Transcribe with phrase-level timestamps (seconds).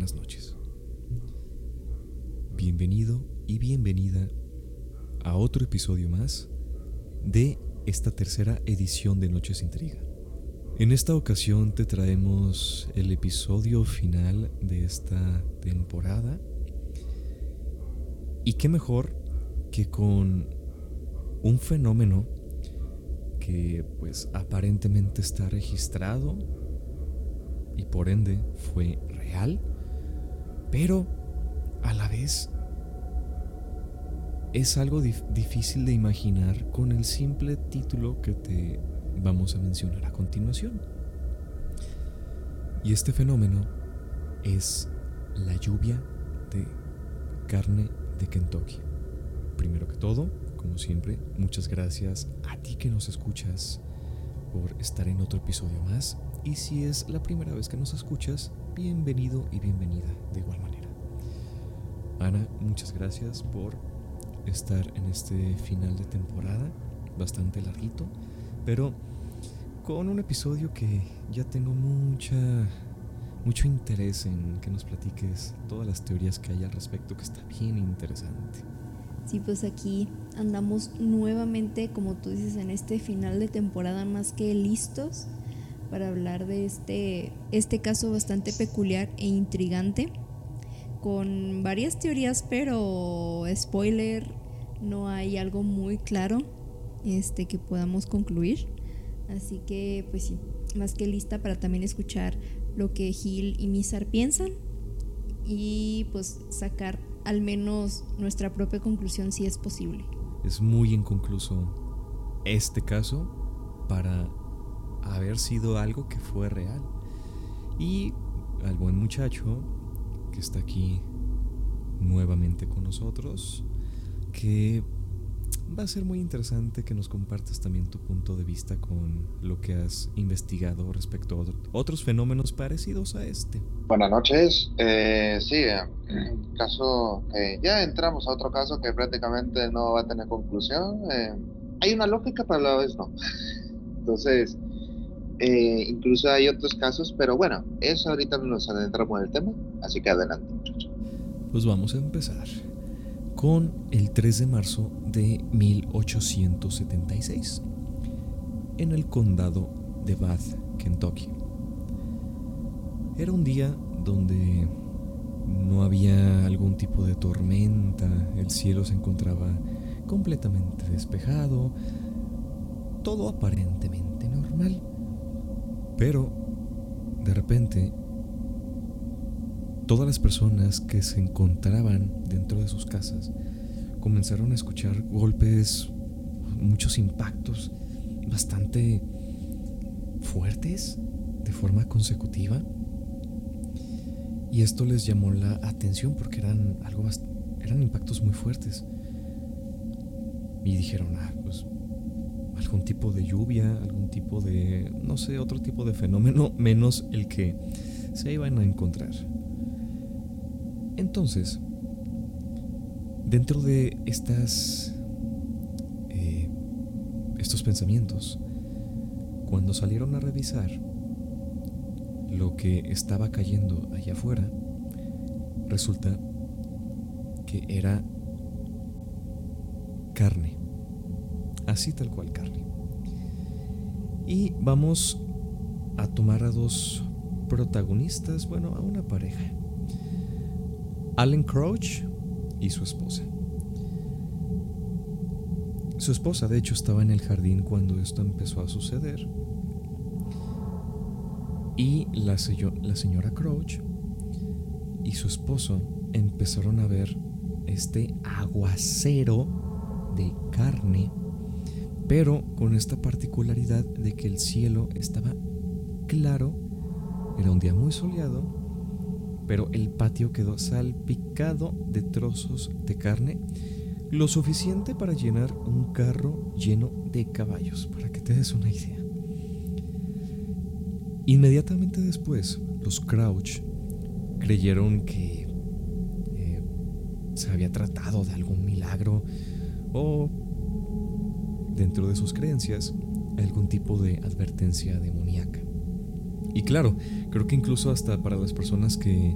[0.00, 0.56] buenas noches.
[2.56, 4.30] Bienvenido y bienvenida
[5.22, 6.48] a otro episodio más
[7.22, 10.02] de esta tercera edición de Noches Intriga.
[10.78, 16.40] En esta ocasión te traemos el episodio final de esta temporada.
[18.42, 19.14] Y qué mejor
[19.70, 20.48] que con
[21.42, 22.26] un fenómeno
[23.38, 26.38] que pues aparentemente está registrado
[27.76, 28.40] y por ende
[28.72, 29.60] fue real,
[30.70, 31.06] pero
[31.82, 32.50] a la vez
[34.52, 38.80] es algo difícil de imaginar con el simple título que te
[39.16, 40.80] vamos a mencionar a continuación.
[42.82, 43.66] Y este fenómeno
[44.42, 44.88] es
[45.34, 46.02] la lluvia
[46.50, 46.66] de
[47.46, 48.78] carne de Kentucky.
[49.56, 53.80] Primero que todo, como siempre, muchas gracias a ti que nos escuchas
[54.52, 56.18] por estar en otro episodio más.
[56.42, 60.88] Y si es la primera vez que nos escuchas, bienvenido y bienvenida de igual manera.
[62.20, 63.74] Ana, muchas gracias por
[64.46, 66.70] estar en este final de temporada,
[67.18, 68.06] bastante larguito,
[68.64, 68.92] pero
[69.84, 72.36] con un episodio que ya tengo mucha
[73.44, 77.42] mucho interés en que nos platiques todas las teorías que hay al respecto, que está
[77.58, 78.60] bien interesante.
[79.24, 84.54] Sí, pues aquí andamos nuevamente, como tú dices, en este final de temporada más que
[84.54, 85.26] listos
[85.90, 90.12] para hablar de este, este caso bastante peculiar e intrigante,
[91.00, 94.30] con varias teorías, pero spoiler,
[94.80, 96.38] no hay algo muy claro
[97.04, 98.68] este, que podamos concluir.
[99.28, 100.38] Así que, pues sí,
[100.76, 102.36] más que lista para también escuchar
[102.76, 104.50] lo que Gil y Mizar piensan
[105.46, 110.04] y pues sacar al menos nuestra propia conclusión si es posible.
[110.44, 111.74] Es muy inconcluso
[112.44, 114.28] este caso para
[115.02, 116.82] haber sido algo que fue real.
[117.78, 118.12] Y
[118.64, 119.62] al buen muchacho
[120.32, 121.00] que está aquí
[122.00, 123.64] nuevamente con nosotros,
[124.32, 124.82] que
[125.78, 129.60] va a ser muy interesante que nos compartas también tu punto de vista con lo
[129.60, 133.60] que has investigado respecto a otros fenómenos parecidos a este.
[133.86, 134.70] Buenas noches.
[134.78, 135.80] Eh, sí, eh,
[136.56, 137.22] caso
[137.62, 141.02] ya entramos a otro caso que prácticamente no va a tener conclusión.
[141.10, 141.34] Eh,
[141.80, 143.10] hay una lógica, pero a la vez no.
[143.98, 144.56] Entonces,
[145.40, 149.52] eh, incluso hay otros casos, pero bueno, eso ahorita nos adentramos en el tema,
[149.82, 150.90] así que adelante, muchachos.
[151.50, 152.46] Pues vamos a empezar
[153.34, 157.62] con el 3 de marzo de 1876
[158.76, 159.70] en el condado
[160.04, 160.42] de Bath,
[160.78, 161.28] Kentucky.
[163.16, 163.74] Era un día
[164.04, 164.68] donde
[165.46, 169.48] no había algún tipo de tormenta, el cielo se encontraba
[170.06, 171.70] completamente despejado,
[173.02, 174.82] todo aparentemente normal.
[176.00, 176.32] Pero,
[177.26, 177.92] de repente,
[179.86, 183.30] todas las personas que se encontraban dentro de sus casas
[184.00, 185.90] comenzaron a escuchar golpes,
[186.58, 187.70] muchos impactos
[188.30, 189.02] bastante
[190.22, 190.98] fuertes
[191.44, 192.62] de forma consecutiva.
[194.50, 197.04] Y esto les llamó la atención porque eran algo
[197.60, 198.86] eran impactos muy fuertes.
[200.64, 201.66] Y dijeron, ah, pues
[202.70, 207.26] algún tipo de lluvia, algún tipo de, no sé, otro tipo de fenómeno, menos el
[207.26, 207.56] que
[208.12, 209.10] se iban a encontrar.
[210.96, 211.58] Entonces,
[213.26, 214.94] dentro de estas,
[216.10, 216.48] eh,
[217.38, 218.38] estos pensamientos,
[219.46, 220.70] cuando salieron a revisar
[222.30, 224.48] lo que estaba cayendo allá afuera,
[225.68, 226.16] resulta
[227.46, 228.04] que era
[230.14, 230.59] carne
[231.70, 232.64] así tal cual carne.
[234.26, 235.20] Y vamos
[235.96, 237.04] a tomar a dos
[237.48, 239.52] protagonistas, bueno, a una pareja.
[241.16, 242.04] Alan Crouch
[242.60, 243.22] y su esposa.
[245.98, 249.28] Su esposa, de hecho, estaba en el jardín cuando esto empezó a suceder.
[251.76, 252.36] Y la,
[252.82, 253.80] la señora Crouch
[255.04, 255.82] y su esposo
[256.12, 257.16] empezaron a ver
[257.66, 261.10] este aguacero de carne
[262.10, 265.32] pero con esta particularidad de que el cielo estaba
[266.08, 266.58] claro,
[267.38, 273.38] era un día muy soleado, pero el patio quedó salpicado de trozos de carne,
[274.10, 278.98] lo suficiente para llenar un carro lleno de caballos, para que te des una idea.
[281.26, 283.60] Inmediatamente después, los Crouch
[284.40, 285.46] creyeron que
[286.34, 286.62] eh,
[287.34, 289.22] se había tratado de algún milagro
[289.92, 290.49] o
[291.80, 292.94] dentro de sus creencias
[293.38, 295.60] algún tipo de advertencia demoníaca.
[296.54, 296.94] Y claro,
[297.30, 299.34] creo que incluso hasta para las personas que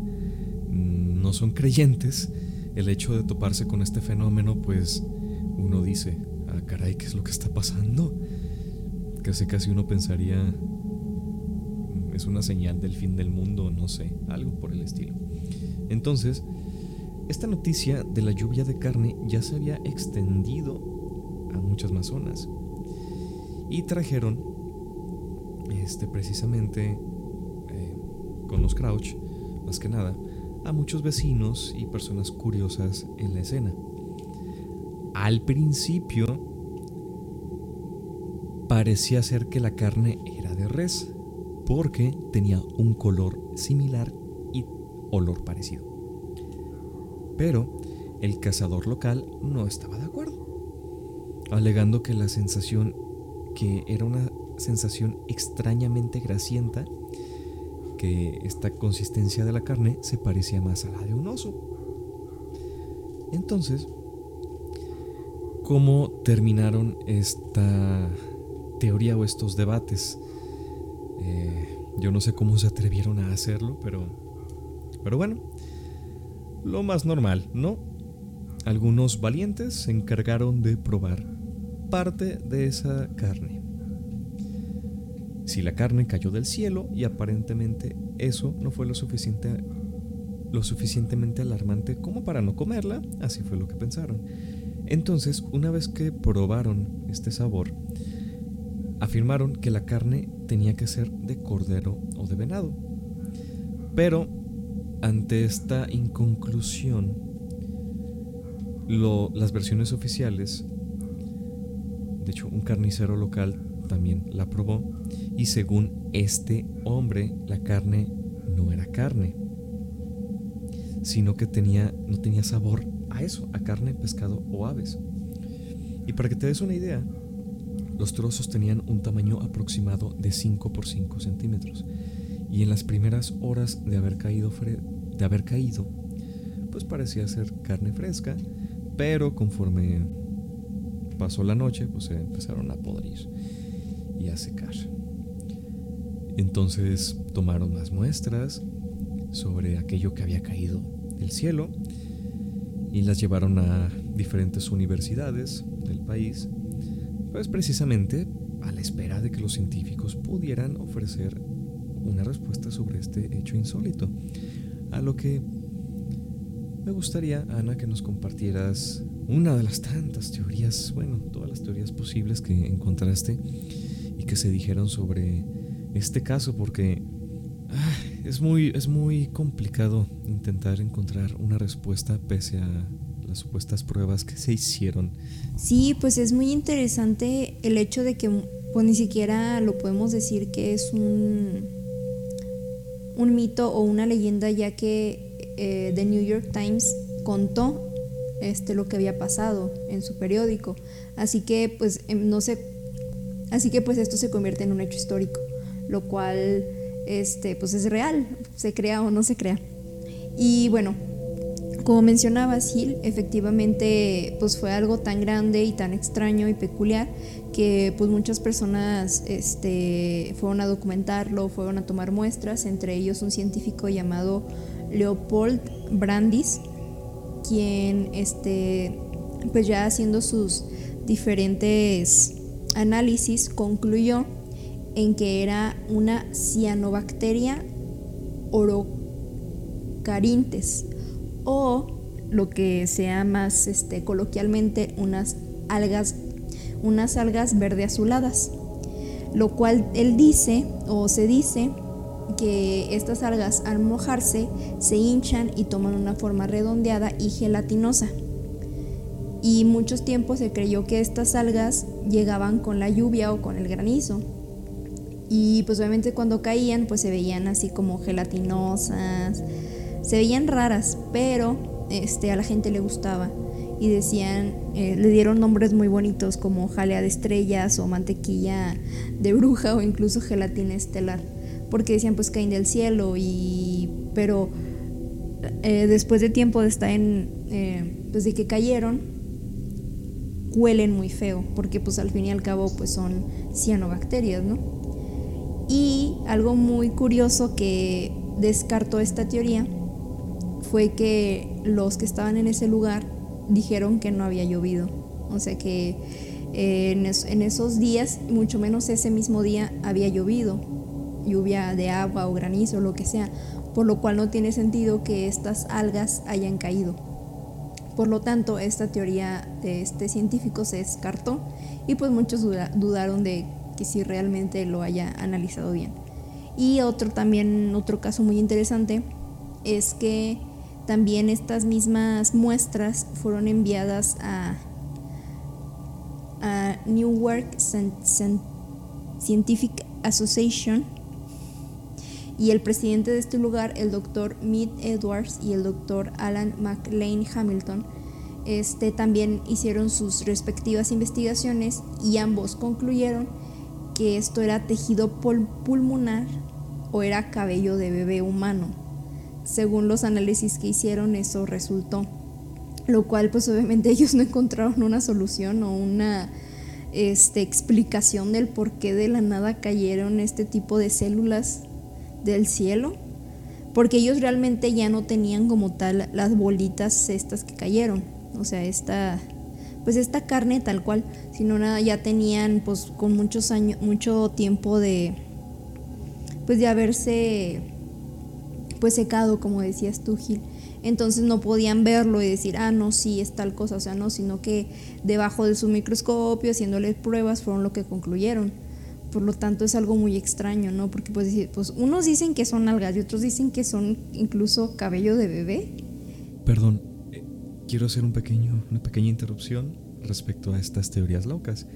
[0.70, 2.30] no son creyentes,
[2.74, 5.02] el hecho de toparse con este fenómeno, pues
[5.56, 6.18] uno dice,
[6.48, 8.14] ah, caray, ¿qué es lo que está pasando?
[9.22, 14.50] Casi casi uno pensaría, mm, es una señal del fin del mundo, no sé, algo
[14.60, 15.14] por el estilo.
[15.88, 16.42] Entonces,
[17.30, 20.93] esta noticia de la lluvia de carne ya se había extendido
[21.56, 22.48] a muchas más zonas.
[23.70, 24.38] Y trajeron,
[25.70, 26.98] este, precisamente,
[27.68, 27.96] eh,
[28.48, 29.16] con los Crouch,
[29.64, 30.16] más que nada,
[30.64, 33.74] a muchos vecinos y personas curiosas en la escena.
[35.14, 36.38] Al principio
[38.68, 41.12] parecía ser que la carne era de res,
[41.66, 44.12] porque tenía un color similar
[44.52, 44.64] y
[45.10, 45.84] olor parecido.
[47.36, 47.78] Pero
[48.20, 50.33] el cazador local no estaba de acuerdo,
[51.50, 52.94] alegando que la sensación
[53.54, 56.84] que era una sensación extrañamente grasienta
[58.42, 61.54] esta consistencia de la carne se parecía más a la de un oso.
[63.32, 63.88] Entonces,
[65.62, 68.10] ¿cómo terminaron esta
[68.78, 70.18] teoría o estos debates?
[71.20, 74.04] Eh, yo no sé cómo se atrevieron a hacerlo, pero,
[75.02, 75.36] pero bueno,
[76.64, 77.78] lo más normal, ¿no?
[78.64, 81.22] Algunos valientes se encargaron de probar
[81.90, 83.60] parte de esa carne.
[85.44, 89.62] Si la carne cayó del cielo y aparentemente eso no fue lo, suficiente,
[90.50, 94.22] lo suficientemente alarmante como para no comerla, así fue lo que pensaron.
[94.86, 97.74] Entonces, una vez que probaron este sabor,
[99.00, 102.72] afirmaron que la carne tenía que ser de cordero o de venado.
[103.94, 104.26] Pero,
[105.02, 107.33] ante esta inconclusión,
[108.88, 110.64] las versiones oficiales,
[112.24, 114.82] de hecho un carnicero local también la probó
[115.36, 118.08] y según este hombre la carne
[118.54, 119.36] no era carne,
[121.02, 124.98] sino que tenía, no tenía sabor a eso, a carne, pescado o aves.
[126.06, 127.02] Y para que te des una idea,
[127.98, 131.84] los trozos tenían un tamaño aproximado de 5 por 5 centímetros.
[132.50, 134.50] Y en las primeras horas de haber caído,
[135.16, 135.86] de haber caído
[136.74, 138.36] pues parecía ser carne fresca,
[138.96, 140.06] pero conforme
[141.18, 143.28] pasó la noche, pues se empezaron a podrir
[144.18, 144.74] y a secar.
[146.36, 148.62] Entonces tomaron más muestras
[149.30, 150.80] sobre aquello que había caído
[151.18, 151.68] del cielo
[152.92, 156.48] y las llevaron a diferentes universidades del país,
[157.32, 158.28] pues precisamente
[158.62, 164.08] a la espera de que los científicos pudieran ofrecer una respuesta sobre este hecho insólito.
[164.90, 165.42] A lo que
[166.84, 171.92] me gustaría, Ana, que nos compartieras una de las tantas teorías, bueno, todas las teorías
[171.92, 173.38] posibles que encontraste
[174.24, 175.44] que se dijeron sobre
[175.94, 177.02] este caso porque
[177.70, 182.88] ah, es, muy, es muy complicado intentar encontrar una respuesta pese a
[183.26, 185.12] las supuestas pruebas que se hicieron.
[185.56, 188.30] Sí, pues es muy interesante el hecho de que
[188.72, 191.68] pues, ni siquiera lo podemos decir que es un,
[193.16, 195.23] un mito o una leyenda ya que
[195.56, 197.92] eh, The New York Times contó
[198.40, 200.76] este, lo que había pasado en su periódico.
[201.16, 202.58] Así que pues em, no sé
[203.54, 205.40] Así que pues esto se convierte en un hecho histórico,
[205.88, 206.64] lo cual
[207.06, 208.26] este, pues es real,
[208.56, 209.60] se crea o no se crea.
[210.36, 210.94] Y bueno,
[211.84, 217.08] como mencionaba Gil, efectivamente pues fue algo tan grande y tan extraño y peculiar
[217.52, 223.30] que pues muchas personas este, fueron a documentarlo, fueron a tomar muestras, entre ellos un
[223.30, 224.42] científico llamado
[224.94, 225.60] Leopold
[225.90, 226.60] Brandis,
[227.46, 228.98] quien este,
[229.52, 230.64] pues ya haciendo sus
[231.06, 232.34] diferentes
[232.74, 234.24] análisis concluyó
[234.94, 237.64] en que era una cianobacteria
[238.50, 240.86] orocarintes
[241.44, 241.86] o
[242.30, 245.36] lo que sea más este, coloquialmente unas
[245.68, 246.14] algas,
[246.82, 248.52] unas algas verde azuladas,
[249.34, 251.72] lo cual él dice o se dice
[252.36, 258.08] que estas algas al mojarse se hinchan y toman una forma redondeada y gelatinosa.
[259.42, 263.68] Y muchos tiempos se creyó que estas algas llegaban con la lluvia o con el
[263.68, 264.20] granizo.
[265.28, 269.42] Y pues obviamente cuando caían pues se veían así como gelatinosas,
[270.02, 271.56] se veían raras, pero
[271.90, 273.30] este, a la gente le gustaba.
[273.80, 278.76] Y decían, eh, le dieron nombres muy bonitos como jalea de estrellas o mantequilla
[279.20, 281.20] de bruja o incluso gelatina estelar,
[281.74, 284.48] porque decían pues caen del cielo y pero
[285.64, 289.00] eh, después de tiempo de estar en, eh, pues de que cayeron,
[290.54, 294.56] huelen muy feo, porque pues al fin y al cabo pues son cianobacterias, ¿no?
[295.68, 299.66] Y algo muy curioso que descartó esta teoría
[300.70, 303.04] fue que los que estaban en ese lugar
[303.48, 304.88] dijeron que no había llovido.
[305.28, 305.96] O sea que
[306.52, 310.83] eh, en, esos días, mucho menos ese mismo día, había llovido.
[311.26, 313.28] Lluvia de agua o granizo, lo que sea.
[313.74, 316.94] Por lo cual no tiene sentido que estas algas hayan caído.
[317.96, 321.40] Por lo tanto, esta teoría de este científico se descartó
[321.86, 325.92] y pues muchos dudaron de que si realmente lo haya analizado bien.
[326.56, 329.02] Y otro también, otro caso muy interesante
[329.64, 330.38] es que
[330.86, 334.56] también estas mismas muestras fueron enviadas a,
[336.42, 337.56] a Newark
[339.18, 340.84] Scientific Association
[342.38, 347.24] y el presidente de este lugar, el doctor Mead Edwards y el doctor Alan McLean
[347.32, 347.86] Hamilton,
[348.44, 353.28] este, también hicieron sus respectivas investigaciones y ambos concluyeron
[353.94, 356.26] que esto era tejido pulmonar
[356.90, 358.68] o era cabello de bebé humano.
[359.44, 362.06] Según los análisis que hicieron, eso resultó.
[362.86, 366.30] Lo cual, pues obviamente ellos no encontraron una solución o una
[366.92, 371.62] este, explicación del por qué de la nada cayeron este tipo de células
[372.24, 372.94] del cielo.
[373.72, 378.04] Porque ellos realmente ya no tenían como tal las bolitas estas que cayeron.
[378.38, 379.18] O sea, esta,
[379.82, 384.78] pues esta carne tal cual, sino nada, ya tenían pues con muchos años, mucho tiempo
[384.78, 385.14] de,
[386.46, 387.60] pues de haberse
[388.80, 390.40] pues secado, como decías tú, Gil.
[390.82, 394.10] Entonces no podían verlo y decir, ah, no, sí, es tal cosa, o sea, no,
[394.10, 394.66] sino que
[395.02, 398.52] debajo de su microscopio, haciéndole pruebas, fueron lo que concluyeron.
[399.14, 400.90] Por lo tanto, es algo muy extraño, ¿no?
[400.90, 405.16] Porque pues, pues unos dicen que son algas y otros dicen que son incluso cabello
[405.16, 405.68] de bebé.
[406.44, 406.82] Perdón,
[407.68, 411.68] quiero hacer un pequeño, una pequeña interrupción respecto a estas teorías locas.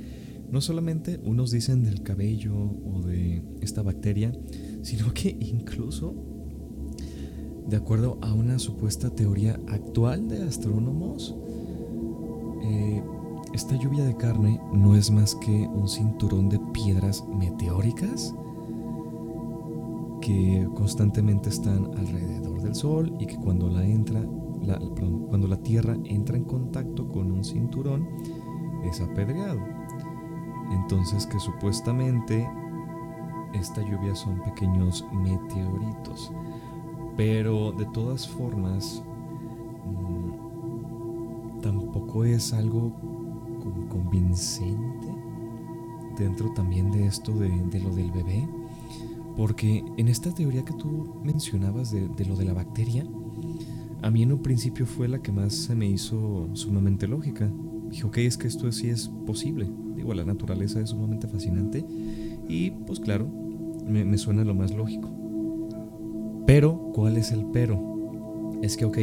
[0.51, 4.33] No solamente unos dicen del cabello o de esta bacteria,
[4.83, 6.17] sino que incluso,
[7.69, 11.37] de acuerdo a una supuesta teoría actual de astrónomos,
[12.65, 13.01] eh,
[13.53, 18.35] esta lluvia de carne no es más que un cinturón de piedras meteóricas
[20.21, 24.23] que constantemente están alrededor del Sol y que cuando la entra
[25.29, 28.07] cuando la Tierra entra en contacto con un cinturón,
[28.85, 29.61] es apedreado.
[30.73, 32.47] Entonces que supuestamente
[33.55, 36.33] esta lluvia son pequeños meteoritos.
[37.17, 39.03] Pero de todas formas,
[39.87, 42.93] mm, tampoco es algo
[43.89, 45.09] convincente
[46.19, 47.49] dentro también de esto de,
[47.81, 48.49] lo del bebé.
[49.37, 53.07] Porque en esta teoría que tú mencionabas de, de lo de la bacteria,
[54.03, 57.51] a mí en un principio fue la que más se me hizo sumamente lógica.
[57.91, 59.69] Dije, ok, es que esto sí es posible.
[59.97, 61.85] Digo, la naturaleza es sumamente fascinante
[62.49, 63.29] y pues claro,
[63.87, 65.09] me, suena lo más lógico.
[66.47, 67.81] Pero, ¿cuál es el pero?
[68.63, 68.99] Es que, ok,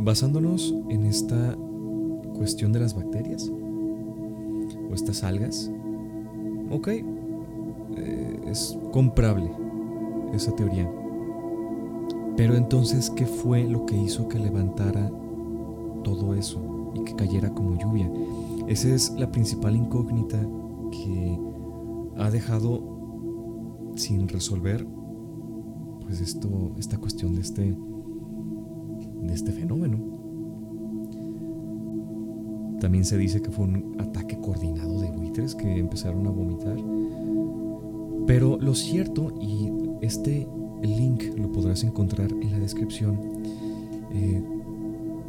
[0.00, 1.56] basándonos en esta
[2.34, 3.50] cuestión de las bacterias
[4.94, 5.70] estas algas,
[6.70, 9.50] ok, eh, es comprable
[10.32, 10.90] esa teoría.
[12.36, 15.10] Pero entonces, ¿qué fue lo que hizo que levantara
[16.02, 18.10] todo eso y que cayera como lluvia?
[18.68, 20.40] Esa es la principal incógnita
[20.90, 21.38] que
[22.16, 24.86] ha dejado sin resolver
[26.00, 27.76] pues esto esta cuestión de este
[29.22, 30.21] de este fenómeno.
[32.82, 36.76] También se dice que fue un ataque coordinado de buitres que empezaron a vomitar.
[38.26, 39.70] Pero lo cierto y
[40.00, 40.48] este
[40.82, 43.20] link lo podrás encontrar en la descripción.
[44.10, 44.42] Eh,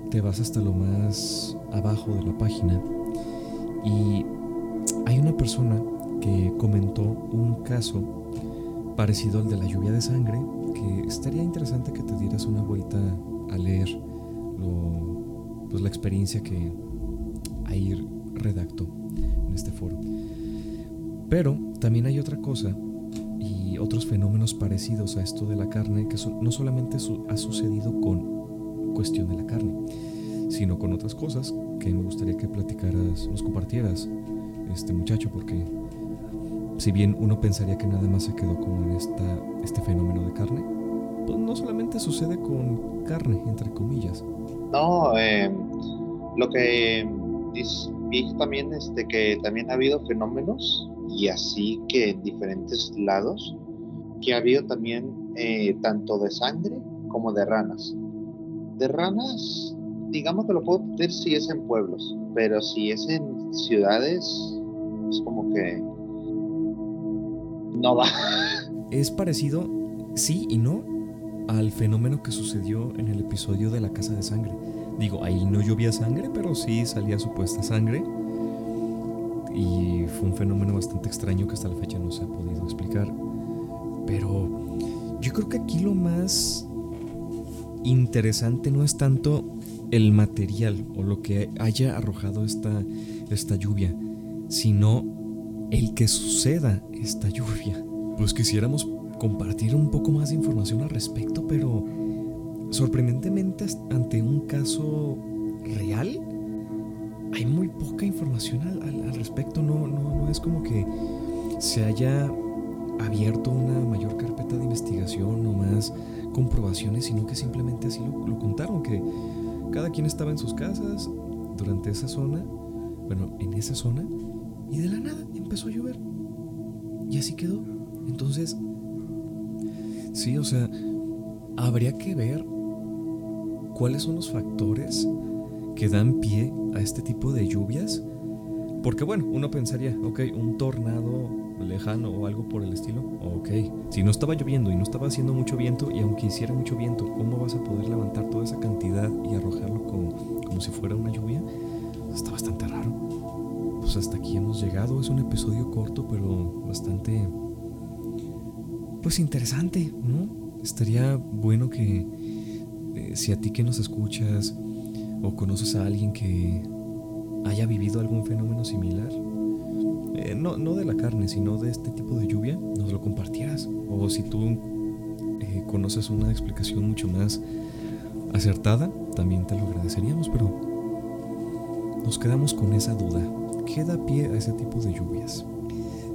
[0.10, 2.82] te vas hasta lo más abajo de la página
[3.86, 4.26] y
[5.06, 5.80] hay una persona
[6.22, 8.02] que comentó un caso
[8.96, 10.42] parecido al de la lluvia de sangre
[10.74, 12.98] que estaría interesante que te dieras una vuelta
[13.52, 13.90] a leer
[15.70, 16.72] pues la experiencia que
[17.66, 17.94] ahí
[18.34, 18.88] redactó
[19.48, 20.00] en este foro.
[21.30, 22.76] Pero también hay otra cosa
[23.84, 29.28] otros fenómenos parecidos a esto de la carne que no solamente ha sucedido con cuestión
[29.28, 29.74] de la carne,
[30.50, 34.10] sino con otras cosas que me gustaría que platicaras, nos compartieras,
[34.74, 35.66] este muchacho, porque
[36.78, 40.64] si bien uno pensaría que nada más se quedó con esta, este fenómeno de carne,
[41.28, 44.24] pues no solamente sucede con carne, entre comillas.
[44.72, 45.52] No, eh,
[46.38, 47.08] lo que
[48.10, 53.56] vi también este, que también ha habido fenómenos y así que en diferentes lados
[54.22, 57.96] que ha habido también eh, tanto de sangre como de ranas.
[58.78, 59.76] De ranas,
[60.10, 64.24] digamos que lo puedo decir si es en pueblos, pero si es en ciudades,
[65.10, 65.82] es como que
[67.78, 68.06] no va.
[68.92, 69.68] Es parecido,
[70.14, 70.84] sí y no,
[71.48, 74.52] al fenómeno que sucedió en el episodio de la casa de sangre.
[75.00, 78.04] Digo, ahí no llovía sangre, pero sí salía supuesta sangre.
[79.56, 83.12] Y fue un fenómeno bastante extraño que hasta la fecha no se ha podido explicar.
[84.08, 84.50] Pero
[85.22, 86.68] yo creo que aquí lo más
[87.84, 89.44] interesante no es tanto
[89.92, 92.84] el material o lo que haya arrojado esta,
[93.30, 93.96] esta lluvia,
[94.48, 95.06] sino
[95.72, 97.84] el que suceda esta lluvia.
[98.18, 98.88] Pues quisiéramos
[99.20, 101.86] compartir un poco más de información al respecto, pero
[102.74, 105.18] sorprendentemente ante un caso
[105.78, 106.20] real
[107.34, 109.62] hay muy poca información al, respecto.
[109.62, 110.86] No, no, no es como que
[111.60, 112.30] se haya
[113.00, 115.94] abierto una mayor carpeta de investigación o más
[116.34, 119.02] comprobaciones, sino que simplemente así lo, lo contaron, que
[119.72, 121.10] cada quien estaba en sus casas
[121.58, 122.44] durante esa zona,
[123.08, 124.06] bueno, en esa zona,
[124.70, 126.00] y de la nada empezó a llover.
[127.10, 127.64] Y así quedó.
[128.08, 128.58] Entonces,
[130.14, 130.70] sí, o sea,
[131.58, 132.44] habría que ver
[133.74, 135.08] cuáles son los factores
[135.76, 138.04] que dan pie a este tipo de lluvias.
[138.82, 143.50] Porque bueno, uno pensaría, ok, un tornado lejano o algo por el estilo, ok.
[143.90, 147.06] Si no estaba lloviendo y no estaba haciendo mucho viento, y aunque hiciera mucho viento,
[147.06, 151.12] ¿cómo vas a poder levantar toda esa cantidad y arrojarlo como, como si fuera una
[151.12, 151.42] lluvia?
[152.14, 152.92] Está bastante raro.
[153.82, 155.00] Pues hasta aquí hemos llegado.
[155.02, 157.28] Es un episodio corto, pero bastante...
[159.02, 160.60] Pues interesante, ¿no?
[160.64, 162.08] Estaría bueno que
[162.96, 164.56] eh, si a ti que nos escuchas
[165.22, 166.62] o conoces a alguien que
[167.46, 169.12] haya vivido algún fenómeno similar,
[170.16, 173.68] eh, no, no, de la carne, sino de este tipo de lluvia, nos lo compartieras.
[173.90, 174.58] O si tú
[175.42, 177.42] eh, conoces una explicación mucho más
[178.34, 180.52] acertada, también te lo agradeceríamos, pero
[182.04, 183.22] nos quedamos con esa duda.
[183.66, 185.46] ¿Qué da pie a ese tipo de lluvias?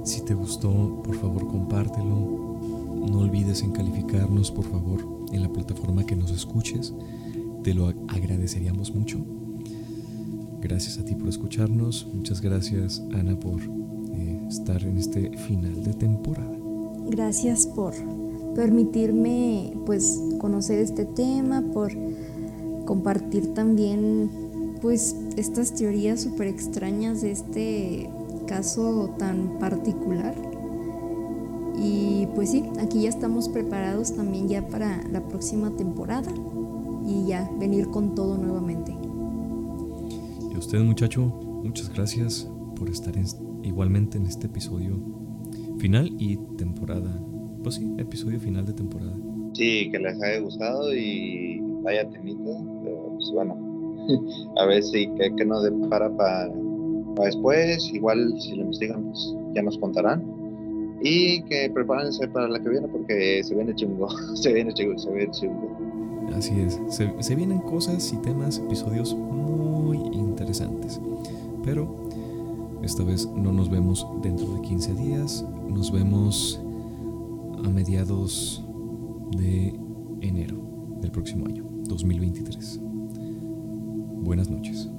[0.03, 2.39] Si te gustó, por favor compártelo.
[3.09, 6.93] No olvides en calificarnos, por favor, en la plataforma que nos escuches.
[7.63, 9.19] Te lo agradeceríamos mucho.
[10.61, 12.07] Gracias a ti por escucharnos.
[12.13, 16.57] Muchas gracias, Ana, por eh, estar en este final de temporada.
[17.09, 17.93] Gracias por
[18.55, 21.91] permitirme pues conocer este tema, por
[22.85, 24.29] compartir también
[24.81, 28.09] pues estas teorías súper extrañas de este
[28.47, 30.35] caso tan particular.
[32.39, 36.31] Pues sí, aquí ya estamos preparados también ya para la próxima temporada
[37.05, 38.95] y ya venir con todo nuevamente.
[40.49, 41.21] Y a usted muchacho,
[41.65, 43.13] muchas gracias por estar
[43.61, 44.97] igualmente en este episodio
[45.79, 47.11] final y temporada.
[47.61, 49.17] Pues sí, episodio final de temporada.
[49.51, 53.57] Sí, que les haya gustado y vaya temita, pero pues bueno,
[54.61, 56.49] a ver si que, que nos depara para,
[57.17, 60.23] para después, igual si lo investigan pues ya nos contarán
[61.01, 65.11] y que prepárense para la que viene porque se viene chungo, se viene chungo, se
[65.11, 65.77] viene chungo.
[66.35, 70.99] Así es, se, vienen cosas y temas, episodios muy interesantes.
[71.63, 72.09] Pero
[72.83, 76.61] esta vez no nos vemos dentro de 15 días, nos vemos
[77.63, 78.63] a mediados
[79.37, 79.79] de
[80.21, 80.57] enero
[81.01, 82.79] del próximo año, 2023.
[84.21, 84.89] Buenas noches.